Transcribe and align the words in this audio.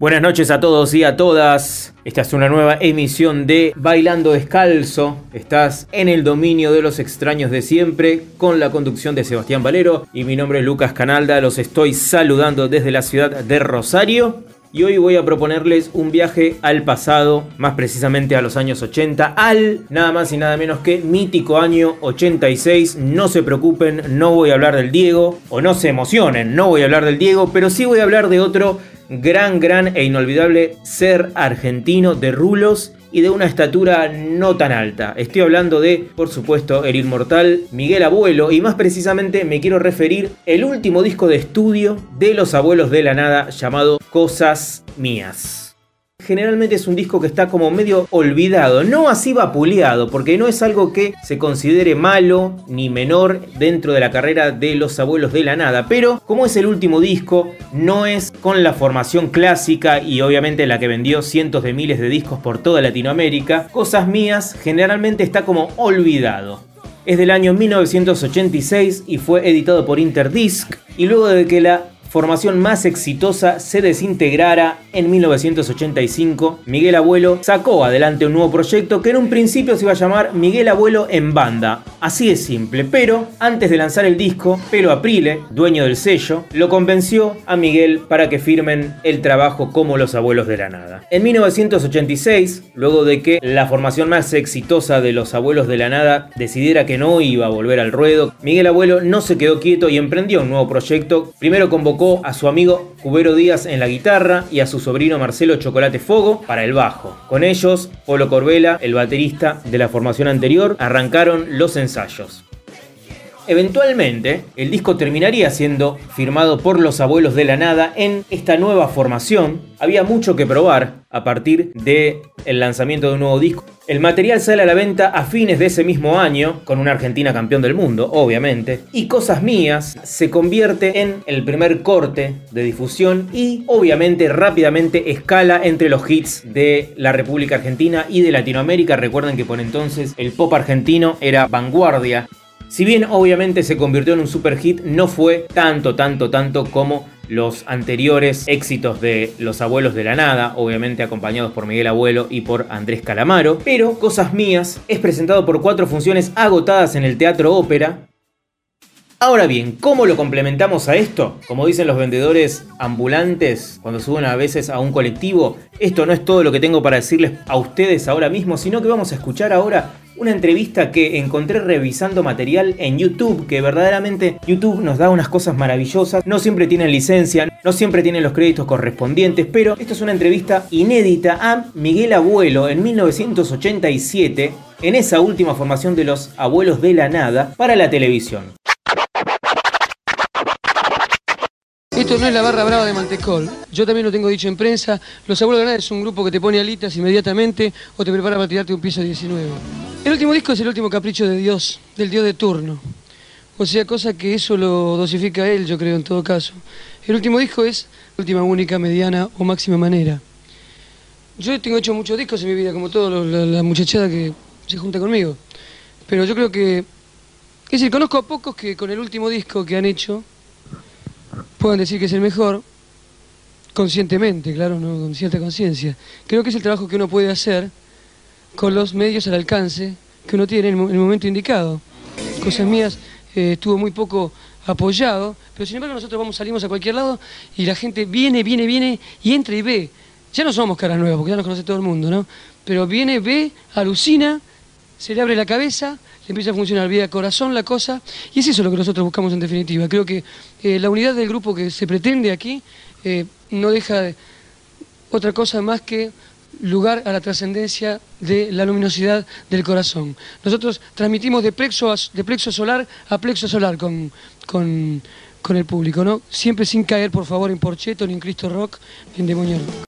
Buenas 0.00 0.22
noches 0.22 0.50
a 0.50 0.60
todos 0.60 0.94
y 0.94 1.04
a 1.04 1.14
todas. 1.18 1.92
Esta 2.06 2.22
es 2.22 2.32
una 2.32 2.48
nueva 2.48 2.78
emisión 2.80 3.46
de 3.46 3.74
Bailando 3.76 4.32
Descalzo. 4.32 5.18
Estás 5.34 5.88
en 5.92 6.08
el 6.08 6.24
dominio 6.24 6.72
de 6.72 6.80
los 6.80 6.98
extraños 6.98 7.50
de 7.50 7.60
siempre 7.60 8.22
con 8.38 8.58
la 8.58 8.70
conducción 8.70 9.14
de 9.14 9.24
Sebastián 9.24 9.62
Valero 9.62 10.06
y 10.14 10.24
mi 10.24 10.36
nombre 10.36 10.60
es 10.60 10.64
Lucas 10.64 10.94
Canalda. 10.94 11.42
Los 11.42 11.58
estoy 11.58 11.92
saludando 11.92 12.66
desde 12.66 12.90
la 12.92 13.02
ciudad 13.02 13.44
de 13.44 13.58
Rosario. 13.58 14.42
Y 14.72 14.84
hoy 14.84 14.96
voy 14.96 15.16
a 15.16 15.24
proponerles 15.24 15.90
un 15.92 16.12
viaje 16.12 16.56
al 16.62 16.84
pasado, 16.84 17.44
más 17.58 17.74
precisamente 17.74 18.36
a 18.36 18.40
los 18.40 18.56
años 18.56 18.80
80, 18.80 19.34
al 19.36 19.80
nada 19.90 20.12
más 20.12 20.32
y 20.32 20.36
nada 20.38 20.56
menos 20.56 20.78
que 20.78 20.98
mítico 20.98 21.58
año 21.58 21.96
86. 22.00 22.96
No 22.96 23.28
se 23.28 23.42
preocupen, 23.42 24.18
no 24.18 24.30
voy 24.30 24.50
a 24.50 24.54
hablar 24.54 24.76
del 24.76 24.92
Diego, 24.92 25.40
o 25.50 25.60
no 25.60 25.74
se 25.74 25.88
emocionen, 25.88 26.54
no 26.54 26.68
voy 26.68 26.82
a 26.82 26.84
hablar 26.84 27.04
del 27.04 27.18
Diego, 27.18 27.50
pero 27.52 27.68
sí 27.68 27.84
voy 27.84 27.98
a 27.98 28.04
hablar 28.04 28.28
de 28.28 28.38
otro 28.38 28.78
gran, 29.10 29.60
gran 29.60 29.96
e 29.96 30.04
inolvidable 30.04 30.76
ser 30.84 31.30
argentino 31.34 32.14
de 32.14 32.30
rulos 32.30 32.94
y 33.12 33.22
de 33.22 33.30
una 33.30 33.44
estatura 33.44 34.08
no 34.08 34.56
tan 34.56 34.70
alta. 34.70 35.14
Estoy 35.16 35.42
hablando 35.42 35.80
de, 35.80 36.08
por 36.14 36.28
supuesto, 36.28 36.84
el 36.84 36.94
inmortal 36.94 37.62
Miguel 37.72 38.04
Abuelo 38.04 38.52
y 38.52 38.60
más 38.60 38.76
precisamente 38.76 39.44
me 39.44 39.60
quiero 39.60 39.80
referir 39.80 40.30
el 40.46 40.64
último 40.64 41.02
disco 41.02 41.26
de 41.26 41.36
estudio 41.36 41.96
de 42.18 42.34
los 42.34 42.54
abuelos 42.54 42.90
de 42.90 43.02
la 43.02 43.14
nada 43.14 43.50
llamado 43.50 43.98
Cosas 44.10 44.84
Mías 44.96 45.69
generalmente 46.20 46.74
es 46.74 46.86
un 46.86 46.96
disco 46.96 47.20
que 47.20 47.26
está 47.26 47.48
como 47.48 47.70
medio 47.70 48.06
olvidado, 48.10 48.84
no 48.84 49.08
así 49.08 49.32
vapuleado, 49.32 50.10
porque 50.10 50.38
no 50.38 50.48
es 50.48 50.62
algo 50.62 50.92
que 50.92 51.14
se 51.24 51.38
considere 51.38 51.94
malo 51.94 52.56
ni 52.66 52.88
menor 52.88 53.40
dentro 53.58 53.92
de 53.92 54.00
la 54.00 54.10
carrera 54.10 54.50
de 54.50 54.74
los 54.74 54.98
abuelos 55.00 55.32
de 55.32 55.44
la 55.44 55.56
nada, 55.56 55.86
pero 55.88 56.22
como 56.26 56.46
es 56.46 56.56
el 56.56 56.66
último 56.66 57.00
disco, 57.00 57.52
no 57.72 58.06
es 58.06 58.32
con 58.40 58.62
la 58.62 58.72
formación 58.72 59.28
clásica 59.28 60.00
y 60.02 60.20
obviamente 60.20 60.66
la 60.66 60.78
que 60.78 60.88
vendió 60.88 61.22
cientos 61.22 61.62
de 61.62 61.72
miles 61.72 61.98
de 61.98 62.08
discos 62.08 62.38
por 62.38 62.58
toda 62.58 62.82
Latinoamérica, 62.82 63.68
Cosas 63.72 64.06
Mías 64.06 64.56
generalmente 64.62 65.22
está 65.22 65.44
como 65.44 65.68
olvidado. 65.76 66.62
Es 67.06 67.16
del 67.16 67.30
año 67.30 67.54
1986 67.54 69.04
y 69.06 69.18
fue 69.18 69.48
editado 69.48 69.86
por 69.86 69.98
Interdisc 69.98 70.76
y 70.96 71.06
luego 71.06 71.28
de 71.28 71.46
que 71.46 71.60
la 71.60 71.84
formación 72.10 72.58
más 72.58 72.84
exitosa 72.86 73.60
se 73.60 73.80
desintegrara 73.80 74.78
en 74.92 75.08
1985, 75.10 76.60
Miguel 76.66 76.96
Abuelo 76.96 77.38
sacó 77.42 77.84
adelante 77.84 78.26
un 78.26 78.32
nuevo 78.32 78.50
proyecto 78.50 79.00
que 79.00 79.10
en 79.10 79.16
un 79.16 79.30
principio 79.30 79.76
se 79.76 79.84
iba 79.84 79.92
a 79.92 79.94
llamar 79.94 80.34
Miguel 80.34 80.66
Abuelo 80.66 81.06
en 81.08 81.32
banda. 81.32 81.84
Así 82.00 82.28
de 82.28 82.34
simple, 82.34 82.84
pero 82.84 83.28
antes 83.38 83.70
de 83.70 83.76
lanzar 83.76 84.04
el 84.04 84.16
disco, 84.16 84.60
Pelo 84.72 84.90
Aprile, 84.90 85.40
dueño 85.50 85.84
del 85.84 85.96
sello, 85.96 86.44
lo 86.52 86.68
convenció 86.68 87.36
a 87.46 87.56
Miguel 87.56 88.00
para 88.08 88.28
que 88.28 88.40
firmen 88.40 88.96
el 89.04 89.20
trabajo 89.20 89.70
como 89.70 89.96
los 89.96 90.16
abuelos 90.16 90.48
de 90.48 90.56
la 90.56 90.68
nada. 90.68 91.02
En 91.12 91.22
1986, 91.22 92.72
luego 92.74 93.04
de 93.04 93.22
que 93.22 93.38
la 93.40 93.66
formación 93.66 94.08
más 94.08 94.32
exitosa 94.32 95.00
de 95.00 95.12
los 95.12 95.34
abuelos 95.34 95.68
de 95.68 95.76
la 95.76 95.88
nada 95.88 96.30
decidiera 96.34 96.86
que 96.86 96.98
no 96.98 97.20
iba 97.20 97.46
a 97.46 97.50
volver 97.50 97.78
al 97.78 97.92
ruedo, 97.92 98.34
Miguel 98.42 98.66
Abuelo 98.66 99.00
no 99.00 99.20
se 99.20 99.38
quedó 99.38 99.60
quieto 99.60 99.88
y 99.88 99.96
emprendió 99.96 100.40
un 100.40 100.48
nuevo 100.48 100.68
proyecto. 100.68 101.32
Primero 101.38 101.70
convocó 101.70 101.99
a 102.24 102.32
su 102.32 102.48
amigo 102.48 102.94
Cubero 103.02 103.34
Díaz 103.34 103.66
en 103.66 103.78
la 103.78 103.86
guitarra 103.86 104.44
y 104.50 104.60
a 104.60 104.66
su 104.66 104.80
sobrino 104.80 105.18
Marcelo 105.18 105.56
Chocolate 105.56 105.98
Fogo 105.98 106.40
para 106.46 106.64
el 106.64 106.72
bajo. 106.72 107.14
Con 107.28 107.44
ellos, 107.44 107.90
Polo 108.06 108.30
Corbela, 108.30 108.78
el 108.80 108.94
baterista 108.94 109.60
de 109.66 109.76
la 109.76 109.90
formación 109.90 110.26
anterior, 110.26 110.76
arrancaron 110.78 111.58
los 111.58 111.76
ensayos. 111.76 112.44
Eventualmente, 113.50 114.44
el 114.54 114.70
disco 114.70 114.96
terminaría 114.96 115.50
siendo 115.50 115.98
firmado 116.14 116.60
por 116.60 116.78
los 116.78 117.00
abuelos 117.00 117.34
de 117.34 117.44
la 117.44 117.56
nada 117.56 117.92
en 117.96 118.24
esta 118.30 118.56
nueva 118.56 118.86
formación. 118.86 119.60
Había 119.80 120.04
mucho 120.04 120.36
que 120.36 120.46
probar 120.46 121.02
a 121.10 121.24
partir 121.24 121.72
del 121.74 122.20
lanzamiento 122.46 123.08
de 123.08 123.14
un 123.14 123.18
nuevo 123.18 123.40
disco. 123.40 123.64
El 123.88 123.98
material 123.98 124.40
sale 124.40 124.62
a 124.62 124.66
la 124.66 124.74
venta 124.74 125.08
a 125.08 125.24
fines 125.24 125.58
de 125.58 125.66
ese 125.66 125.82
mismo 125.82 126.20
año, 126.20 126.60
con 126.64 126.78
una 126.78 126.92
Argentina 126.92 127.32
campeón 127.32 127.60
del 127.60 127.74
mundo, 127.74 128.08
obviamente. 128.12 128.82
Y 128.92 129.08
Cosas 129.08 129.42
Mías 129.42 129.98
se 130.04 130.30
convierte 130.30 131.00
en 131.00 131.24
el 131.26 131.42
primer 131.42 131.82
corte 131.82 132.36
de 132.52 132.62
difusión 132.62 133.28
y 133.32 133.64
obviamente 133.66 134.28
rápidamente 134.28 135.10
escala 135.10 135.60
entre 135.64 135.88
los 135.88 136.08
hits 136.08 136.44
de 136.44 136.94
la 136.96 137.10
República 137.10 137.56
Argentina 137.56 138.06
y 138.08 138.22
de 138.22 138.30
Latinoamérica. 138.30 138.94
Recuerden 138.94 139.36
que 139.36 139.44
por 139.44 139.58
entonces 139.58 140.14
el 140.18 140.30
pop 140.30 140.54
argentino 140.54 141.16
era 141.20 141.48
vanguardia 141.48 142.28
si 142.70 142.84
bien 142.84 143.04
obviamente 143.04 143.64
se 143.64 143.76
convirtió 143.76 144.14
en 144.14 144.20
un 144.20 144.28
super 144.28 144.56
hit, 144.56 144.80
no 144.82 145.08
fue 145.08 145.46
tanto, 145.52 145.96
tanto, 145.96 146.30
tanto 146.30 146.64
como 146.64 147.08
los 147.28 147.64
anteriores 147.66 148.44
éxitos 148.46 149.00
de 149.00 149.32
Los 149.38 149.60
Abuelos 149.60 149.92
de 149.94 150.04
la 150.04 150.14
Nada, 150.14 150.54
obviamente 150.56 151.02
acompañados 151.02 151.50
por 151.50 151.66
Miguel 151.66 151.88
Abuelo 151.88 152.28
y 152.30 152.42
por 152.42 152.66
Andrés 152.70 153.02
Calamaro, 153.02 153.58
pero 153.64 153.98
Cosas 153.98 154.32
Mías 154.32 154.80
es 154.86 155.00
presentado 155.00 155.44
por 155.44 155.60
cuatro 155.60 155.88
funciones 155.88 156.30
agotadas 156.36 156.94
en 156.94 157.04
el 157.04 157.18
Teatro 157.18 157.54
Ópera. 157.54 158.09
Ahora 159.22 159.46
bien, 159.46 159.76
¿cómo 159.78 160.06
lo 160.06 160.16
complementamos 160.16 160.88
a 160.88 160.96
esto? 160.96 161.36
Como 161.46 161.66
dicen 161.66 161.86
los 161.86 161.98
vendedores 161.98 162.64
ambulantes 162.78 163.78
cuando 163.82 164.00
suben 164.00 164.24
a 164.24 164.34
veces 164.34 164.70
a 164.70 164.78
un 164.78 164.92
colectivo, 164.92 165.58
esto 165.78 166.06
no 166.06 166.14
es 166.14 166.24
todo 166.24 166.42
lo 166.42 166.50
que 166.50 166.58
tengo 166.58 166.82
para 166.82 166.96
decirles 166.96 167.32
a 167.46 167.58
ustedes 167.58 168.08
ahora 168.08 168.30
mismo, 168.30 168.56
sino 168.56 168.80
que 168.80 168.88
vamos 168.88 169.12
a 169.12 169.16
escuchar 169.16 169.52
ahora 169.52 169.90
una 170.16 170.30
entrevista 170.30 170.90
que 170.90 171.18
encontré 171.18 171.60
revisando 171.60 172.22
material 172.22 172.74
en 172.78 172.98
YouTube, 172.98 173.46
que 173.46 173.60
verdaderamente 173.60 174.38
YouTube 174.46 174.80
nos 174.80 174.96
da 174.96 175.10
unas 175.10 175.28
cosas 175.28 175.54
maravillosas, 175.54 176.26
no 176.26 176.38
siempre 176.38 176.66
tienen 176.66 176.90
licencia, 176.90 177.60
no 177.62 177.72
siempre 177.74 178.02
tienen 178.02 178.22
los 178.22 178.32
créditos 178.32 178.64
correspondientes, 178.64 179.44
pero 179.44 179.76
esta 179.78 179.92
es 179.92 180.00
una 180.00 180.12
entrevista 180.12 180.66
inédita 180.70 181.38
a 181.42 181.66
Miguel 181.74 182.14
Abuelo 182.14 182.70
en 182.70 182.82
1987, 182.82 184.52
en 184.80 184.94
esa 184.94 185.20
última 185.20 185.54
formación 185.54 185.94
de 185.94 186.04
los 186.04 186.30
Abuelos 186.38 186.80
de 186.80 186.94
la 186.94 187.10
Nada, 187.10 187.52
para 187.58 187.76
la 187.76 187.90
televisión. 187.90 188.59
Esto 192.00 192.16
no 192.16 192.26
es 192.26 192.32
la 192.32 192.40
barra 192.40 192.64
brava 192.64 192.86
de 192.86 192.94
Mantecol. 192.94 193.50
Yo 193.70 193.84
también 193.84 194.06
lo 194.06 194.10
tengo 194.10 194.28
dicho 194.28 194.48
en 194.48 194.56
prensa. 194.56 194.98
Los 195.26 195.42
Abuelos 195.42 195.60
de 195.60 195.64
la 195.66 195.72
Nada 195.72 195.78
es 195.80 195.90
un 195.90 196.00
grupo 196.00 196.24
que 196.24 196.30
te 196.30 196.40
pone 196.40 196.58
alitas 196.58 196.96
inmediatamente 196.96 197.74
o 197.94 198.02
te 198.02 198.10
prepara 198.10 198.36
para 198.36 198.48
tirarte 198.48 198.72
un 198.72 198.80
piso 198.80 199.02
19. 199.02 199.46
El 200.06 200.12
último 200.12 200.32
disco 200.32 200.52
es 200.52 200.60
el 200.60 200.68
último 200.68 200.88
capricho 200.88 201.28
de 201.28 201.36
Dios, 201.36 201.78
del 201.98 202.08
Dios 202.08 202.24
de 202.24 202.32
turno. 202.32 202.80
O 203.58 203.66
sea, 203.66 203.84
cosa 203.84 204.14
que 204.14 204.32
eso 204.32 204.56
lo 204.56 204.96
dosifica 204.96 205.46
él, 205.46 205.66
yo 205.66 205.76
creo, 205.76 205.94
en 205.94 206.02
todo 206.02 206.24
caso. 206.24 206.54
El 207.06 207.16
último 207.16 207.38
disco 207.38 207.64
es 207.64 207.86
la 208.16 208.22
última, 208.22 208.42
única, 208.44 208.78
mediana 208.78 209.28
o 209.36 209.44
máxima 209.44 209.76
manera. 209.76 210.22
Yo 211.36 211.60
tengo 211.60 211.76
hecho 211.76 211.92
muchos 211.92 212.16
discos 212.16 212.42
en 212.42 212.48
mi 212.48 212.54
vida, 212.54 212.72
como 212.72 212.88
toda 212.88 213.10
la, 213.26 213.62
muchachada 213.62 214.08
que 214.08 214.32
se 214.66 214.78
junta 214.78 214.98
conmigo. 214.98 215.36
Pero 216.06 216.24
yo 216.24 216.34
creo 216.34 216.50
que... 216.50 216.78
Es 216.78 217.72
decir, 217.72 217.90
conozco 217.90 218.16
a 218.16 218.22
pocos 218.22 218.56
que 218.56 218.74
con 218.74 218.90
el 218.90 218.98
último 218.98 219.28
disco 219.28 219.66
que 219.66 219.76
han 219.76 219.84
hecho 219.84 220.24
puedan 221.60 221.78
decir 221.78 221.98
que 221.98 222.06
es 222.06 222.12
el 222.14 222.22
mejor, 222.22 222.62
conscientemente, 223.74 224.54
claro, 224.54 224.80
¿no? 224.80 224.98
con 224.98 225.14
cierta 225.14 225.38
conciencia. 225.38 225.94
Creo 226.26 226.42
que 226.42 226.48
es 226.48 226.54
el 226.56 226.62
trabajo 226.62 226.88
que 226.88 226.96
uno 226.96 227.06
puede 227.06 227.30
hacer 227.30 227.70
con 228.56 228.74
los 228.74 228.94
medios 228.94 229.26
al 229.28 229.34
alcance 229.34 229.94
que 230.26 230.36
uno 230.36 230.46
tiene 230.46 230.70
en 230.70 230.80
el 230.80 230.98
momento 230.98 231.28
indicado. 231.28 231.80
Cosas 232.42 232.66
mías 232.66 232.98
eh, 233.36 233.52
estuvo 233.52 233.76
muy 233.76 233.90
poco 233.90 234.32
apoyado, 234.66 235.36
pero 235.54 235.66
sin 235.66 235.76
embargo 235.76 235.94
nosotros 235.94 236.18
vamos, 236.18 236.34
salimos 236.34 236.64
a 236.64 236.68
cualquier 236.68 236.94
lado 236.94 237.20
y 237.56 237.66
la 237.66 237.74
gente 237.74 238.06
viene, 238.06 238.42
viene, 238.42 238.66
viene 238.66 238.98
y 239.22 239.34
entra 239.34 239.54
y 239.54 239.60
ve. 239.60 239.90
Ya 240.32 240.44
no 240.44 240.52
somos 240.54 240.78
caras 240.78 240.98
nuevas, 240.98 241.18
porque 241.18 241.30
ya 241.30 241.36
nos 241.36 241.44
conoce 241.44 241.62
todo 241.62 241.76
el 241.76 241.82
mundo, 241.82 242.10
¿no? 242.10 242.24
Pero 242.64 242.86
viene, 242.86 243.20
ve, 243.20 243.52
alucina, 243.74 244.40
se 245.00 245.14
le 245.14 245.22
abre 245.22 245.34
la 245.34 245.46
cabeza, 245.46 245.96
le 246.26 246.28
empieza 246.28 246.50
a 246.50 246.54
funcionar 246.54 246.86
vía 246.86 247.08
corazón 247.08 247.54
la 247.54 247.62
cosa, 247.62 248.02
y 248.34 248.40
es 248.40 248.48
eso 248.48 248.62
lo 248.62 248.70
que 248.70 248.76
nosotros 248.76 249.02
buscamos 249.02 249.32
en 249.32 249.40
definitiva. 249.40 249.88
Creo 249.88 250.04
que 250.04 250.22
eh, 250.62 250.78
la 250.78 250.90
unidad 250.90 251.14
del 251.14 251.26
grupo 251.26 251.54
que 251.54 251.70
se 251.70 251.86
pretende 251.86 252.30
aquí 252.30 252.62
eh, 253.02 253.24
no 253.50 253.70
deja 253.70 254.12
otra 255.10 255.32
cosa 255.32 255.62
más 255.62 255.80
que 255.80 256.10
lugar 256.60 257.02
a 257.06 257.12
la 257.12 257.20
trascendencia 257.22 257.98
de 258.20 258.52
la 258.52 258.66
luminosidad 258.66 259.26
del 259.48 259.64
corazón. 259.64 260.14
Nosotros 260.44 260.82
transmitimos 260.94 261.42
de 261.42 261.52
plexo, 261.52 261.94
de 262.12 262.22
plexo 262.22 262.52
solar 262.52 262.86
a 263.08 263.16
plexo 263.16 263.48
solar 263.48 263.78
con, 263.78 264.12
con, 264.44 265.00
con 265.40 265.56
el 265.56 265.64
público, 265.64 266.04
¿no? 266.04 266.20
Siempre 266.28 266.66
sin 266.66 266.84
caer, 266.84 267.10
por 267.10 267.24
favor, 267.24 267.50
en 267.50 267.58
Porcheto, 267.58 268.06
ni 268.06 268.12
en 268.12 268.20
Cristo 268.20 268.50
Rock, 268.50 268.76
ni 269.16 269.22
en 269.22 269.26
Demoniano. 269.28 269.64